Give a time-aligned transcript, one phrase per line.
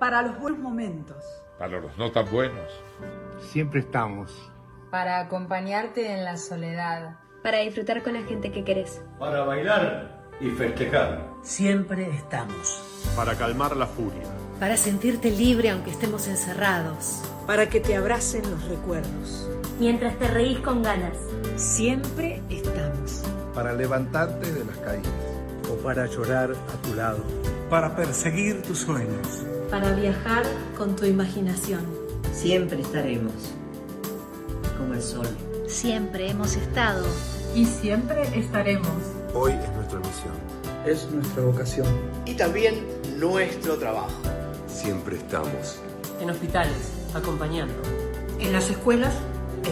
[0.00, 1.18] Para los buenos momentos.
[1.58, 2.72] Para los no tan buenos.
[3.52, 4.50] Siempre estamos.
[4.90, 7.18] Para acompañarte en la soledad.
[7.42, 9.02] Para disfrutar con la gente que querés.
[9.18, 11.28] Para bailar y festejar.
[11.42, 13.12] Siempre estamos.
[13.14, 14.22] Para calmar la furia.
[14.58, 17.22] Para sentirte libre aunque estemos encerrados.
[17.46, 19.50] Para que te abracen los recuerdos.
[19.78, 21.18] Mientras te reís con ganas.
[21.56, 23.22] Siempre estamos.
[23.54, 25.12] Para levantarte de las caídas.
[25.70, 27.22] O para llorar a tu lado.
[27.68, 29.44] Para perseguir tus sueños.
[29.70, 30.42] Para viajar
[30.76, 31.86] con tu imaginación.
[32.32, 33.32] Siempre estaremos.
[34.76, 35.28] Como el sol.
[35.68, 37.06] Siempre hemos estado.
[37.54, 38.90] Y siempre estaremos.
[39.32, 40.34] Hoy es nuestra misión.
[40.84, 41.86] Es nuestra vocación.
[42.26, 42.84] Y también
[43.16, 44.10] nuestro trabajo.
[44.66, 45.78] Siempre estamos.
[46.20, 47.74] En hospitales, acompañando.
[48.40, 49.14] En las escuelas,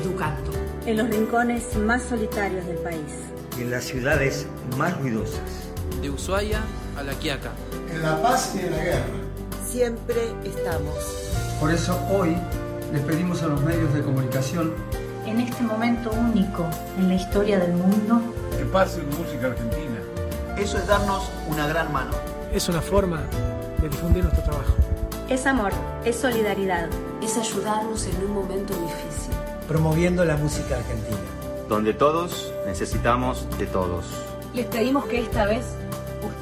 [0.01, 0.53] educando.
[0.87, 3.15] En los rincones más solitarios del país.
[3.59, 4.47] En las ciudades
[4.77, 5.73] más ruidosas.
[6.01, 6.61] De Ushuaia
[6.97, 7.51] a La Quiaca.
[7.93, 9.28] En la paz y en la guerra.
[9.71, 10.95] Siempre estamos.
[11.61, 12.35] Por eso hoy
[12.91, 14.73] les pedimos a los medios de comunicación
[15.27, 16.67] en este momento único
[16.97, 18.19] en la historia del mundo.
[18.57, 19.99] Que pase música argentina.
[20.57, 22.13] Eso es darnos una gran mano.
[22.51, 23.21] Es una forma
[23.83, 24.73] de difundir nuestro trabajo.
[25.29, 25.73] Es amor,
[26.03, 26.89] es solidaridad.
[27.23, 29.35] Es ayudarnos en un momento difícil.
[29.69, 31.19] Promoviendo la música argentina.
[31.69, 34.07] Donde todos necesitamos de todos.
[34.55, 35.67] Les pedimos que esta vez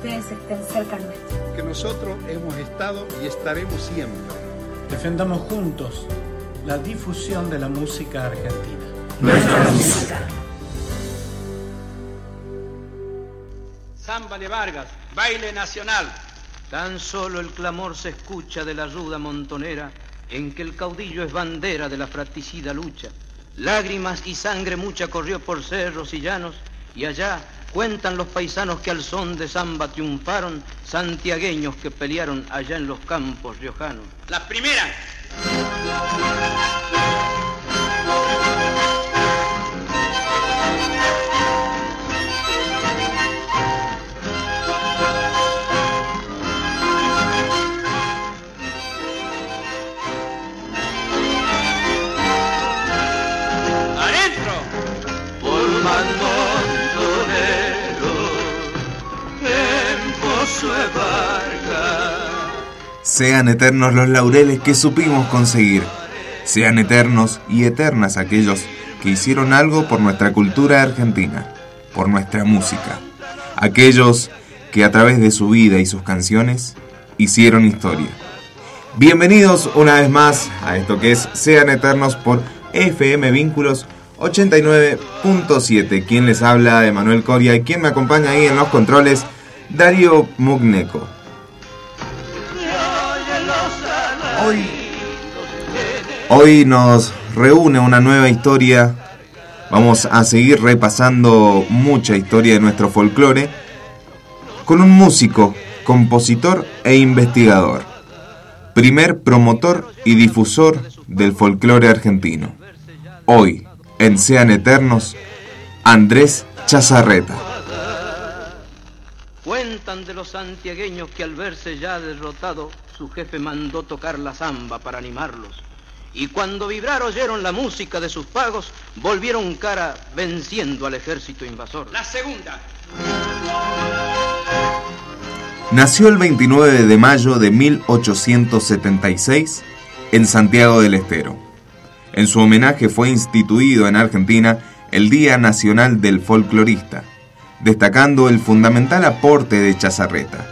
[0.06, 1.56] ustedes estén cerca nuestro.
[1.56, 4.36] Que nosotros hemos estado y estaremos siempre.
[4.88, 6.06] Defendamos juntos
[6.64, 8.86] la difusión de la música argentina.
[9.20, 10.20] Nuestra música.
[13.96, 16.06] Samba de Vargas, baile nacional.
[16.70, 19.90] Tan solo el clamor se escucha de la ruda montonera
[20.30, 23.08] en que el caudillo es bandera de la fratricida lucha.
[23.56, 26.54] Lágrimas y sangre mucha corrió por cerros y llanos
[26.94, 27.40] y allá
[27.76, 32.98] cuentan los paisanos que al son de samba triunfaron, santiagueños que pelearon allá en los
[33.00, 34.06] campos riojanos.
[34.30, 34.88] Las primeras.
[63.16, 65.82] Sean eternos los laureles que supimos conseguir.
[66.44, 68.60] Sean eternos y eternas aquellos
[69.02, 71.50] que hicieron algo por nuestra cultura argentina,
[71.94, 72.98] por nuestra música.
[73.56, 74.30] Aquellos
[74.70, 76.76] que a través de su vida y sus canciones
[77.16, 78.10] hicieron historia.
[78.98, 82.42] Bienvenidos una vez más a esto que es Sean Eternos por
[82.74, 83.86] FM Vínculos
[84.18, 86.04] 89.7.
[86.04, 89.24] Quien les habla, Emanuel Coria, y quien me acompaña ahí en los controles,
[89.70, 91.15] Darío Mugneco.
[94.46, 94.64] Hoy,
[96.28, 98.94] hoy nos reúne una nueva historia.
[99.72, 103.48] Vamos a seguir repasando mucha historia de nuestro folclore
[104.64, 105.52] con un músico,
[105.82, 107.82] compositor e investigador.
[108.72, 112.54] Primer promotor y difusor del folclore argentino.
[113.24, 113.66] Hoy,
[113.98, 115.16] en Sean Eternos,
[115.82, 117.55] Andrés Chazarreta.
[119.86, 124.80] Cuentan de los santiagueños que al verse ya derrotado, su jefe mandó tocar la zamba
[124.80, 125.62] para animarlos.
[126.12, 131.92] Y cuando vibrar oyeron la música de sus pagos, volvieron cara venciendo al ejército invasor.
[131.92, 132.58] La segunda.
[135.70, 139.62] Nació el 29 de mayo de 1876
[140.10, 141.38] en Santiago del Estero.
[142.12, 144.58] En su homenaje fue instituido en Argentina
[144.90, 147.04] el Día Nacional del Folclorista,
[147.60, 150.46] destacando el fundamental aporte de Chazarreta,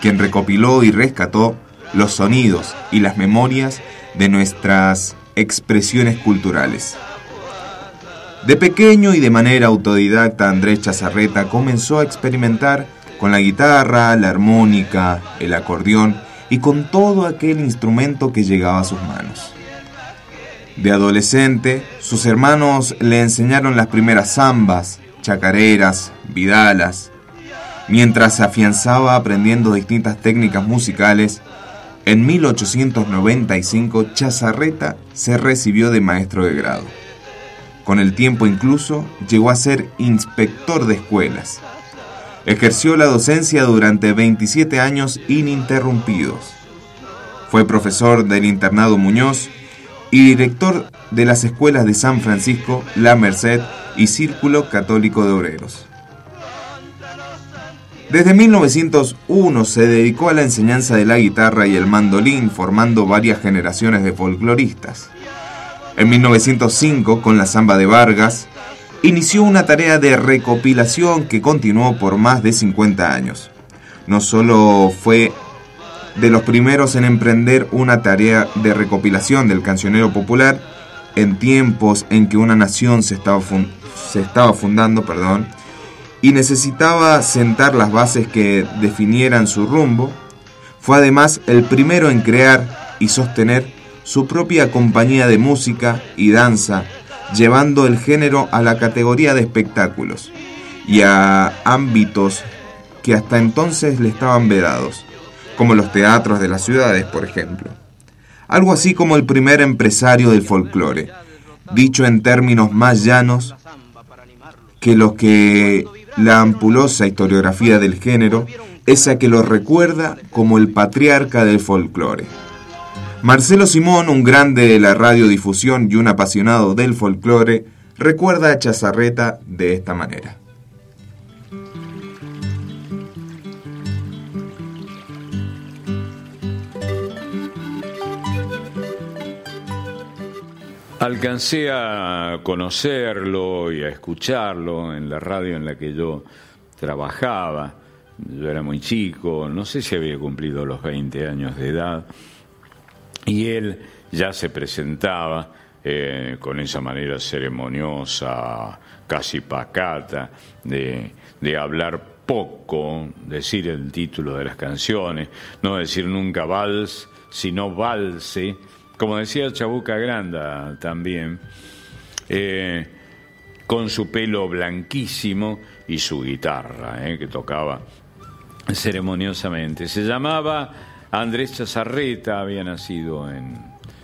[0.00, 1.56] quien recopiló y rescató
[1.94, 3.80] los sonidos y las memorias
[4.14, 6.96] de nuestras expresiones culturales.
[8.46, 12.86] De pequeño y de manera autodidacta, Andrés Chazarreta comenzó a experimentar
[13.20, 16.16] con la guitarra, la armónica, el acordeón
[16.50, 19.54] y con todo aquel instrumento que llegaba a sus manos.
[20.76, 27.10] De adolescente, sus hermanos le enseñaron las primeras zambas, chacareras, vidalas.
[27.88, 31.40] Mientras se afianzaba aprendiendo distintas técnicas musicales,
[32.04, 36.84] en 1895 Chazarreta se recibió de maestro de grado.
[37.84, 41.60] Con el tiempo incluso llegó a ser inspector de escuelas.
[42.44, 46.52] Ejerció la docencia durante 27 años ininterrumpidos.
[47.50, 49.48] Fue profesor del internado Muñoz
[50.12, 53.62] y director de las escuelas de San Francisco, La Merced
[53.96, 55.86] y Círculo Católico de Obreros.
[58.10, 63.40] Desde 1901 se dedicó a la enseñanza de la guitarra y el mandolín, formando varias
[63.40, 65.08] generaciones de folcloristas.
[65.96, 68.48] En 1905, con la samba de Vargas,
[69.02, 73.50] inició una tarea de recopilación que continuó por más de 50 años.
[74.06, 75.32] No solo fue
[76.16, 80.60] de los primeros en emprender una tarea de recopilación del cancionero popular
[81.16, 83.40] en tiempos en que una nación se estaba,
[84.10, 85.46] se estaba fundando, perdón,
[86.20, 90.12] y necesitaba sentar las bases que definieran su rumbo,
[90.80, 93.66] fue además el primero en crear y sostener
[94.04, 96.84] su propia compañía de música y danza,
[97.34, 100.32] llevando el género a la categoría de espectáculos
[100.86, 102.42] y a ámbitos
[103.02, 105.04] que hasta entonces le estaban vedados,
[105.56, 107.70] como los teatros de las ciudades, por ejemplo.
[108.48, 111.10] Algo así como el primer empresario del folclore,
[111.74, 113.54] dicho en términos más llanos
[114.80, 118.46] que los que la ampulosa historiografía del género,
[118.86, 122.26] esa que lo recuerda como el patriarca del folclore.
[123.22, 127.64] Marcelo Simón, un grande de la radiodifusión y un apasionado del folclore,
[127.96, 130.41] recuerda a Chazarreta de esta manera.
[141.02, 146.22] Alcancé a conocerlo y a escucharlo en la radio en la que yo
[146.78, 147.74] trabajaba.
[148.18, 152.06] Yo era muy chico, no sé si había cumplido los 20 años de edad,
[153.26, 153.80] y él
[154.12, 155.50] ya se presentaba
[155.82, 160.30] eh, con esa manera ceremoniosa, casi pacata,
[160.62, 161.10] de,
[161.40, 165.28] de hablar poco, decir el título de las canciones,
[165.62, 168.56] no decir nunca vals, sino valse
[169.02, 171.40] como decía Chabuca Granda también,
[172.28, 172.86] eh,
[173.66, 175.58] con su pelo blanquísimo
[175.88, 177.80] y su guitarra, eh, que tocaba
[178.72, 179.88] ceremoniosamente.
[179.88, 180.72] Se llamaba
[181.10, 183.58] Andrés Chazarreta, había nacido en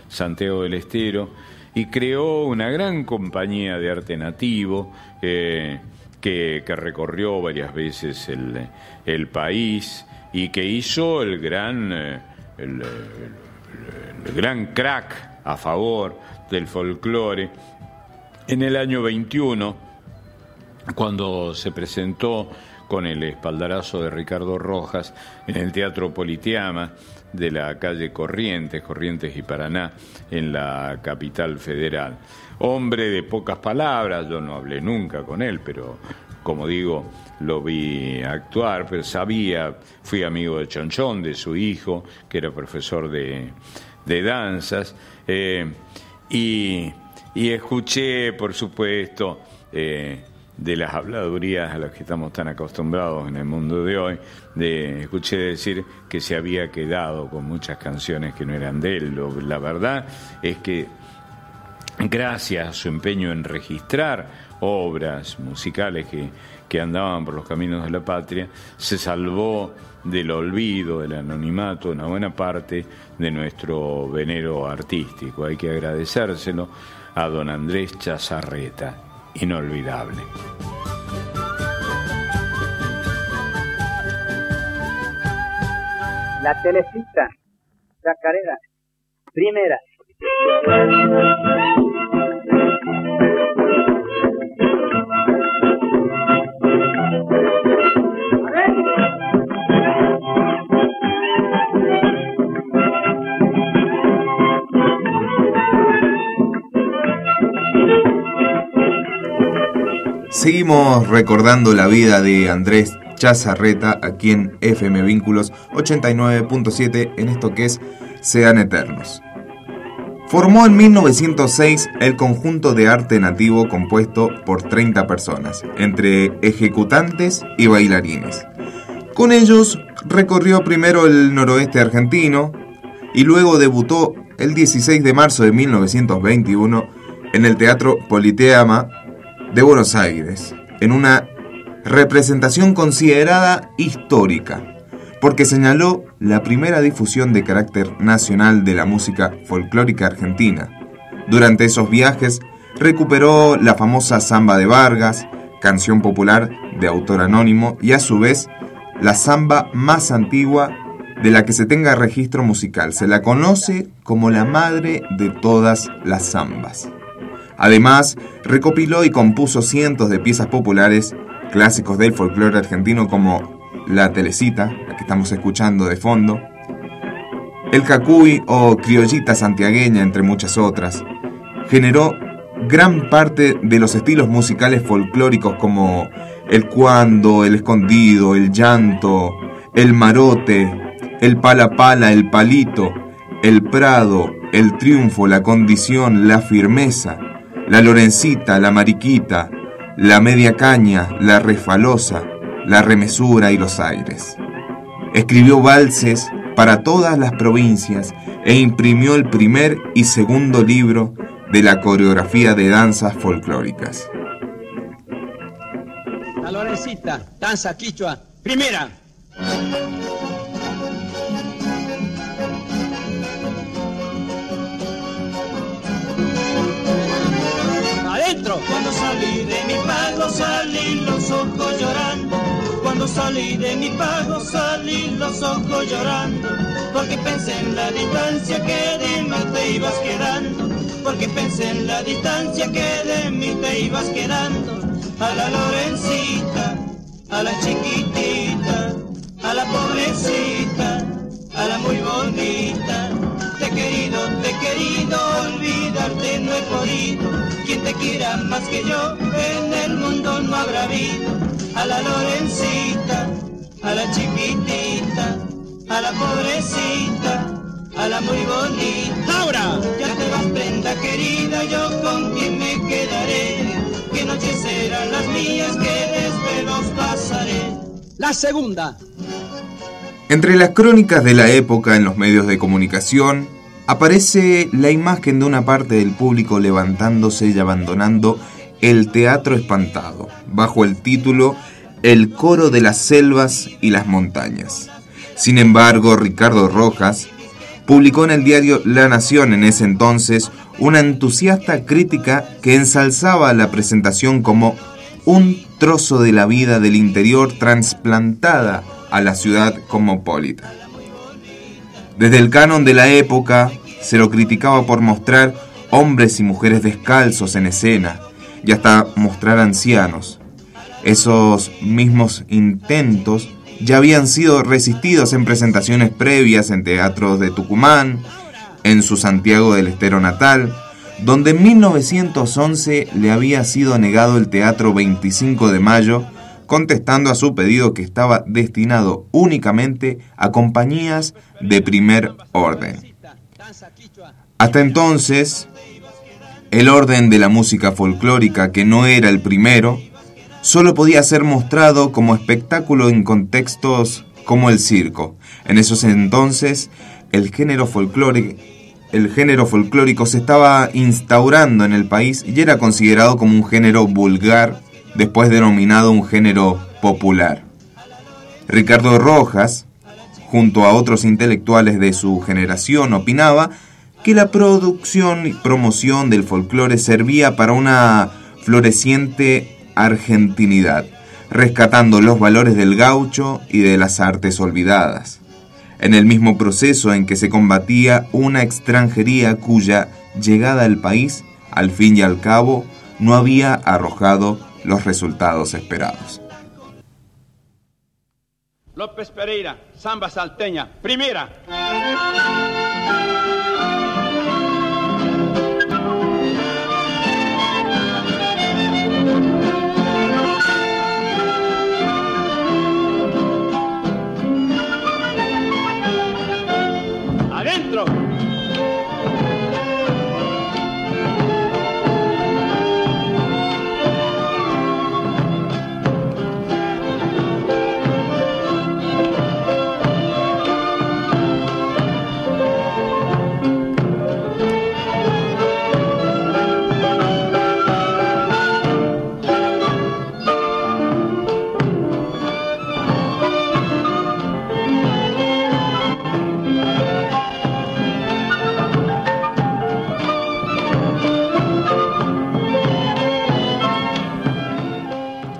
[0.09, 1.31] Santiago del Estero
[1.77, 4.93] y creó una gran compañía de arte nativo
[5.23, 5.79] eh,
[6.21, 11.93] que, recorrió varias veces el, país y que hizo el gran...
[11.93, 12.83] el
[14.35, 16.19] gran crack a favor
[16.50, 17.50] del folclore.
[18.47, 19.76] En el año 21,
[20.94, 22.50] cuando se presentó
[22.88, 25.12] con el espaldarazo de Ricardo Rojas
[25.47, 26.93] en el Teatro Politeama
[27.32, 29.93] de la calle Corrientes, Corrientes y Paraná,
[30.31, 32.17] en la capital federal.
[32.61, 35.99] Hombre de pocas palabras, yo no hablé nunca con él, pero
[36.43, 37.11] como digo,
[37.41, 43.11] lo vi actuar, pero sabía, fui amigo de Chonchón, de su hijo, que era profesor
[43.11, 43.50] de,
[44.09, 44.95] de danzas,
[45.27, 45.71] eh,
[46.31, 46.93] y,
[47.35, 49.41] escuché, por supuesto,
[49.71, 50.25] eh,
[50.57, 54.19] de las habladurías a las que estamos tan acostumbrados en el mundo de hoy,
[54.59, 59.49] escuché decir que se había quedado con muchas canciones que no eran de él.
[59.49, 60.07] la verdad
[60.43, 60.89] es que
[61.99, 64.27] gracias a su empeño en registrar
[64.61, 66.31] obras musicales que,
[66.69, 72.06] que andaban por los caminos de la patria, se salvó del olvido, del anonimato, una
[72.06, 72.85] buena parte
[73.19, 75.45] de nuestro venero artístico.
[75.45, 76.69] Hay que agradecérselo
[77.15, 80.23] a don Andrés Chazarreta, inolvidable.
[86.43, 87.29] La telecita,
[88.03, 88.56] Chacarera,
[89.33, 89.78] primera.
[110.49, 117.67] Seguimos recordando la vida de Andrés Chazarreta aquí en FM Vínculos 89.7 en esto que
[117.67, 117.83] es
[118.23, 119.21] Sean Eternos.
[120.28, 127.67] Formó en 1906 el conjunto de arte nativo compuesto por 30 personas, entre ejecutantes y
[127.67, 128.47] bailarines.
[129.14, 132.52] Con ellos recorrió primero el noroeste argentino
[133.12, 136.88] y luego debutó el 16 de marzo de 1921
[137.35, 138.88] en el Teatro Politeama
[139.55, 141.26] de Buenos Aires, en una
[141.85, 144.76] representación considerada histórica,
[145.21, 150.69] porque señaló la primera difusión de carácter nacional de la música folclórica argentina.
[151.28, 152.40] Durante esos viajes
[152.76, 155.26] recuperó la famosa samba de Vargas,
[155.61, 158.49] canción popular de autor anónimo, y a su vez
[159.00, 160.71] la samba más antigua
[161.23, 162.93] de la que se tenga registro musical.
[162.93, 166.88] Se la conoce como la madre de todas las zambas.
[167.59, 171.15] Además, recopiló y compuso cientos de piezas populares,
[171.53, 176.41] clásicos del folclore argentino como la telecita, la que estamos escuchando de fondo,
[177.73, 181.05] el cacuy o criollita santiagueña, entre muchas otras,
[181.69, 182.15] generó
[182.69, 186.09] gran parte de los estilos musicales folclóricos como
[186.49, 189.35] el cuando, el escondido, el llanto,
[189.75, 190.71] el marote,
[191.21, 192.93] el pala pala, el palito,
[193.43, 197.19] el prado, el triunfo, la condición, la firmeza,
[197.69, 199.51] la lorencita, la mariquita,
[199.97, 202.23] la media caña, la refalosa,
[202.67, 204.37] la remesura y los aires.
[205.15, 211.15] Escribió valses para todas las provincias e imprimió el primer y segundo libro
[211.53, 214.09] de la coreografía de danzas folclóricas.
[216.43, 218.89] La Lorencita, danza quichua, primera.
[230.30, 232.37] Salí los ojos llorando.
[232.82, 236.49] Cuando salí de mi pago salí los ojos llorando.
[236.92, 240.68] Porque pensé en la distancia que de mí te ibas quedando.
[241.04, 244.80] Porque pensé en la distancia que de mí te ibas quedando.
[245.20, 246.76] A la Lorencita,
[247.30, 248.94] a la chiquitita,
[249.42, 251.04] a la pobrecita,
[251.54, 253.11] a la muy bonita.
[253.58, 257.27] Te he querido, te he querido, olvidarte no he podido.
[257.69, 261.29] Quien te quiera más que yo, en el mundo no habrá habido.
[261.75, 263.29] A la Lorencita,
[263.83, 265.37] a la chiquitita,
[265.91, 267.61] a la pobrecita,
[267.95, 269.17] a la muy bonita.
[269.27, 273.75] Laura, ya te vas prenda querida, yo con quien me quedaré.
[274.15, 277.65] Que noches serán las mías, que desvelos pasaré.
[278.17, 278.97] La segunda.
[280.31, 283.58] Entre las crónicas de la época en los medios de comunicación
[283.88, 288.38] aparece la imagen de una parte del público levantándose y abandonando
[288.83, 291.57] el teatro espantado, bajo el título
[292.02, 294.90] El coro de las selvas y las montañas.
[295.37, 297.28] Sin embargo, Ricardo Rojas
[297.87, 303.71] publicó en el diario La Nación en ese entonces una entusiasta crítica que ensalzaba la
[303.71, 304.76] presentación como
[305.25, 310.77] un trozo de la vida del interior transplantada a la ciudad cosmopolita.
[312.19, 313.71] Desde el canon de la época
[314.03, 315.55] se lo criticaba por mostrar
[315.91, 318.21] hombres y mujeres descalzos en escena
[318.65, 320.41] y hasta mostrar ancianos.
[321.05, 323.49] Esos mismos intentos
[323.81, 328.19] ya habían sido resistidos en presentaciones previas en teatros de Tucumán,
[328.83, 330.75] en su Santiago del Estero natal,
[331.21, 336.25] donde en 1911 le había sido negado el Teatro 25 de Mayo,
[336.69, 343.17] contestando a su pedido que estaba destinado únicamente a compañías de primer orden.
[344.59, 345.67] Hasta entonces,
[346.71, 349.99] el orden de la música folclórica, que no era el primero,
[350.61, 355.37] solo podía ser mostrado como espectáculo en contextos como el circo.
[355.65, 356.91] En esos entonces,
[357.33, 358.63] el género folclórico
[359.11, 364.07] el género folclórico se estaba instaurando en el país y era considerado como un género
[364.07, 364.83] vulgar,
[365.15, 367.62] después denominado un género popular.
[368.69, 369.87] Ricardo Rojas,
[370.47, 373.71] junto a otros intelectuales de su generación, opinaba
[374.23, 378.31] que la producción y promoción del folclore servía para una
[378.62, 381.07] floreciente argentinidad,
[381.50, 385.41] rescatando los valores del gaucho y de las artes olvidadas
[386.00, 390.09] en el mismo proceso en que se combatía una extranjería cuya
[390.41, 392.85] llegada al país, al fin y al cabo,
[393.19, 396.40] no había arrojado los resultados esperados.
[398.94, 401.49] López Pereira, samba salteña, primera.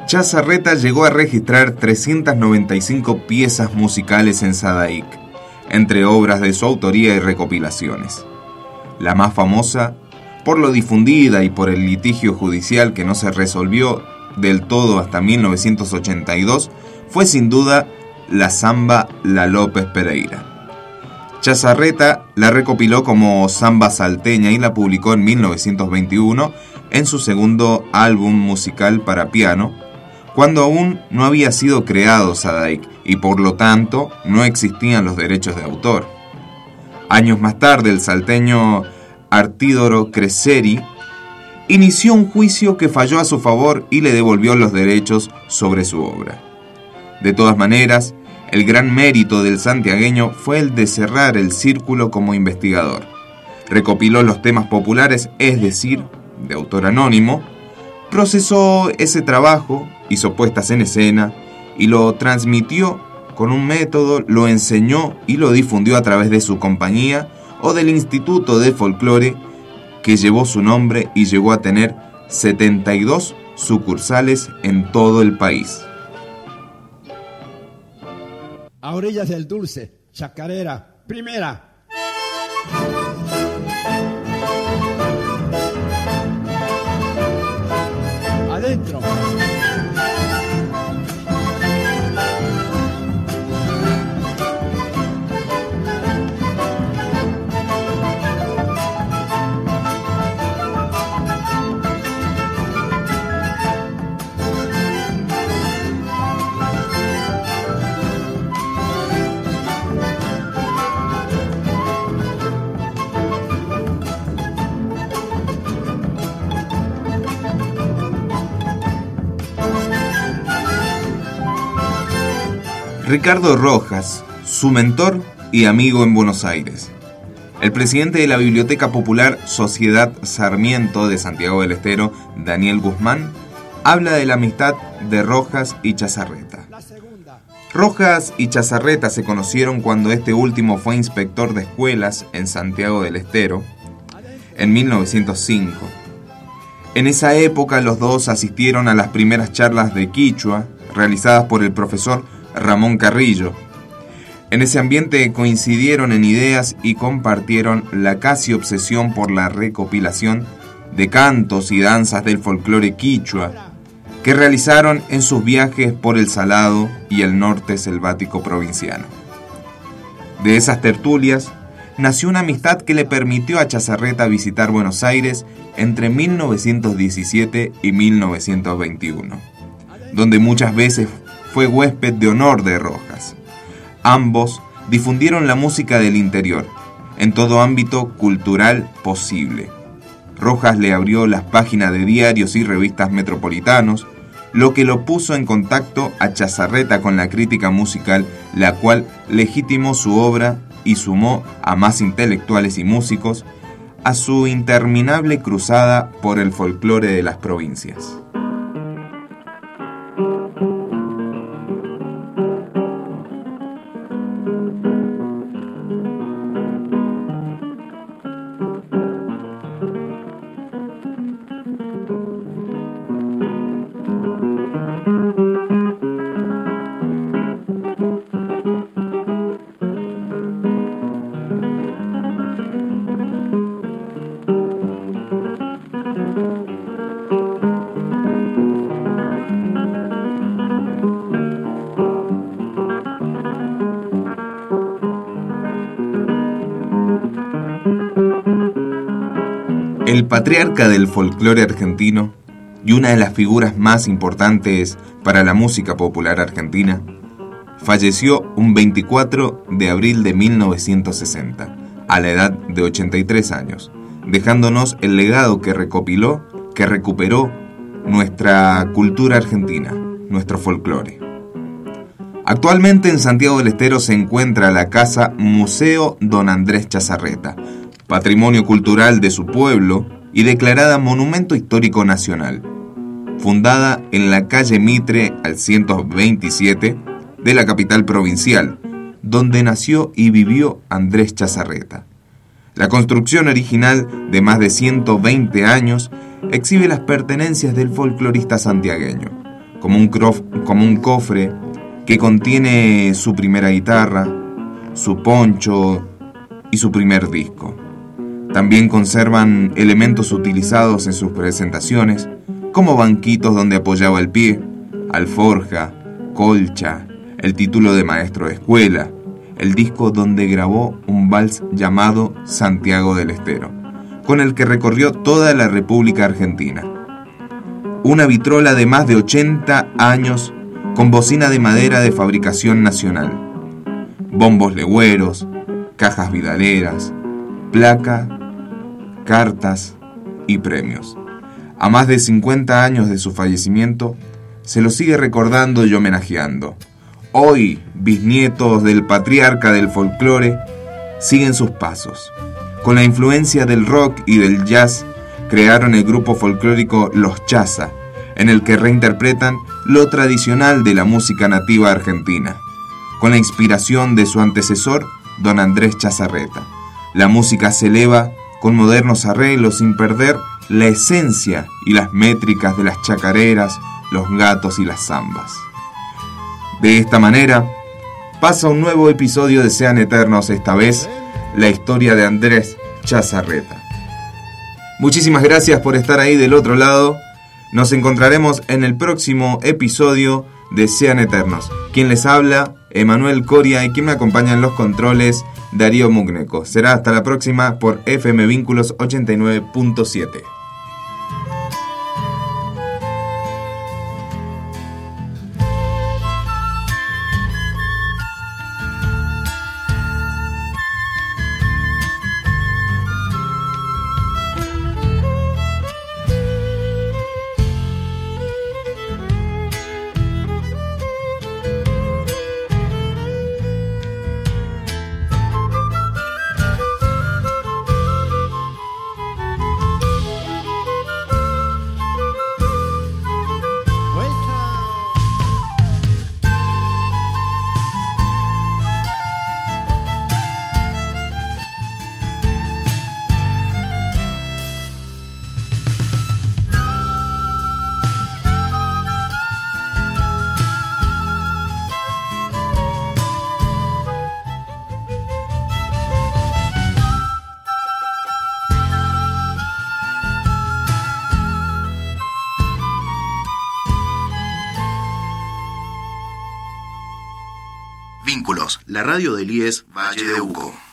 [0.09, 5.05] Chazarreta llegó a registrar 395 piezas musicales en Sadaic,
[5.69, 8.25] entre obras de su autoría y recopilaciones.
[8.99, 9.97] La más famosa,
[10.47, 14.03] por lo difundida y por el litigio judicial que no se resolvió
[14.39, 16.71] del todo hasta 1982,
[17.11, 17.87] fue sin duda
[18.31, 20.71] la samba La López Pereira.
[21.43, 26.55] Chazarreta la recopiló como samba salteña y la publicó en 1921
[26.93, 29.75] en su segundo álbum musical para piano,
[30.39, 35.57] cuando aún no había sido creado Sadaik y por lo tanto no existían los derechos
[35.57, 36.07] de autor.
[37.09, 38.85] Años más tarde, el salteño
[39.31, 40.81] Artídoro Creseri
[41.67, 46.05] inició un juicio que falló a su favor y le devolvió los derechos sobre su
[46.05, 46.41] obra.
[47.21, 48.15] De todas maneras,
[48.53, 53.09] el gran mérito del santiagueño fue el de cerrar el círculo como investigador.
[53.69, 56.05] Recopiló los temas populares, es decir,
[56.47, 57.43] de autor anónimo,
[58.11, 61.33] procesó ese trabajo, hizo puestas en escena
[61.77, 63.01] y lo transmitió
[63.35, 67.29] con un método, lo enseñó y lo difundió a través de su compañía
[67.61, 69.37] o del Instituto de Folclore
[70.03, 71.95] que llevó su nombre y llegó a tener
[72.29, 75.83] 72 sucursales en todo el país.
[78.81, 81.85] A orillas del dulce, chacarera, primera.
[88.69, 88.98] dentro.
[123.21, 125.21] Ricardo Rojas, su mentor
[125.51, 126.89] y amigo en Buenos Aires.
[127.61, 133.33] El presidente de la Biblioteca Popular Sociedad Sarmiento de Santiago del Estero, Daniel Guzmán,
[133.83, 134.75] habla de la amistad
[135.11, 136.69] de Rojas y Chazarreta.
[137.75, 143.17] Rojas y Chazarreta se conocieron cuando este último fue inspector de escuelas en Santiago del
[143.17, 143.65] Estero
[144.57, 145.75] en 1905.
[146.95, 151.73] En esa época los dos asistieron a las primeras charlas de Quichua realizadas por el
[151.73, 153.53] profesor Ramón Carrillo.
[154.51, 160.47] En ese ambiente coincidieron en ideas y compartieron la casi obsesión por la recopilación
[160.97, 163.73] de cantos y danzas del folclore quichua
[164.23, 169.05] que realizaron en sus viajes por el Salado y el norte selvático provinciano.
[170.43, 171.53] De esas tertulias
[171.99, 175.45] nació una amistad que le permitió a Chazarreta visitar Buenos Aires
[175.77, 179.41] entre 1917 y 1921,
[180.13, 181.09] donde muchas veces
[181.59, 183.35] fue huésped de honor de Rojas.
[184.05, 186.65] Ambos difundieron la música del interior,
[187.17, 189.69] en todo ámbito cultural posible.
[190.39, 194.07] Rojas le abrió las páginas de diarios y revistas metropolitanos,
[194.53, 199.95] lo que lo puso en contacto a Chazarreta con la crítica musical, la cual legitimó
[199.95, 203.45] su obra y sumó a más intelectuales y músicos
[204.05, 208.17] a su interminable cruzada por el folclore de las provincias.
[250.29, 252.35] Patriarca del folclore argentino
[252.85, 257.03] y una de las figuras más importantes para la música popular argentina,
[257.79, 261.77] falleció un 24 de abril de 1960,
[262.09, 263.91] a la edad de 83 años,
[264.27, 267.53] dejándonos el legado que recopiló, que recuperó
[268.07, 271.21] nuestra cultura argentina, nuestro folclore.
[272.45, 277.57] Actualmente en Santiago del Estero se encuentra la casa Museo Don Andrés Chazarreta,
[278.07, 282.63] patrimonio cultural de su pueblo y declarada Monumento Histórico Nacional,
[283.39, 286.97] fundada en la calle Mitre al 127
[287.43, 288.79] de la capital provincial,
[289.23, 292.07] donde nació y vivió Andrés Chazarreta.
[292.75, 296.11] La construcción original de más de 120 años
[296.53, 299.31] exhibe las pertenencias del folclorista santiagueño,
[299.81, 301.53] como un, como un cofre
[302.07, 304.27] que contiene su primera guitarra,
[304.95, 306.09] su poncho
[306.71, 307.88] y su primer disco.
[308.53, 312.29] También conservan elementos utilizados en sus presentaciones,
[312.73, 314.61] como banquitos donde apoyaba el pie,
[315.13, 315.93] alforja,
[316.35, 317.07] colcha,
[317.39, 319.11] el título de maestro de escuela,
[319.59, 323.71] el disco donde grabó un vals llamado Santiago del Estero,
[324.25, 326.83] con el que recorrió toda la República Argentina.
[328.05, 330.55] Una vitrola de más de 80 años
[330.95, 333.33] con bocina de madera de fabricación nacional,
[334.31, 335.47] bombos legüeros,
[335.97, 337.13] cajas vidaleras,
[337.73, 338.27] placa,
[339.27, 339.97] cartas
[340.47, 341.17] y premios.
[341.79, 344.17] A más de 50 años de su fallecimiento,
[344.63, 346.77] se lo sigue recordando y homenajeando.
[347.33, 350.59] Hoy, bisnietos del patriarca del folclore
[351.21, 352.33] siguen sus pasos.
[352.83, 355.05] Con la influencia del rock y del jazz,
[355.51, 357.91] crearon el grupo folclórico Los Chaza,
[358.37, 362.57] en el que reinterpretan lo tradicional de la música nativa argentina,
[363.21, 365.07] con la inspiración de su antecesor,
[365.39, 366.78] don Andrés Chazarreta.
[367.15, 370.37] La música se eleva con modernos arreglos sin perder
[370.69, 373.79] la esencia y las métricas de las chacareras,
[374.13, 375.53] los gatos y las zambas.
[376.83, 377.67] De esta manera,
[378.41, 381.09] pasa un nuevo episodio de Sean Eternos, esta vez
[381.57, 383.83] la historia de Andrés Chazarreta.
[385.01, 387.17] Muchísimas gracias por estar ahí del otro lado.
[387.73, 391.71] Nos encontraremos en el próximo episodio de Sean Eternos.
[391.93, 396.65] Quien les habla, Emanuel Coria, y quien me acompaña en los controles, Darío Mugneco.
[396.65, 400.58] Será hasta la próxima por FM Vínculos 89.7.
[468.99, 470.88] la radio del IES Valle de Uco.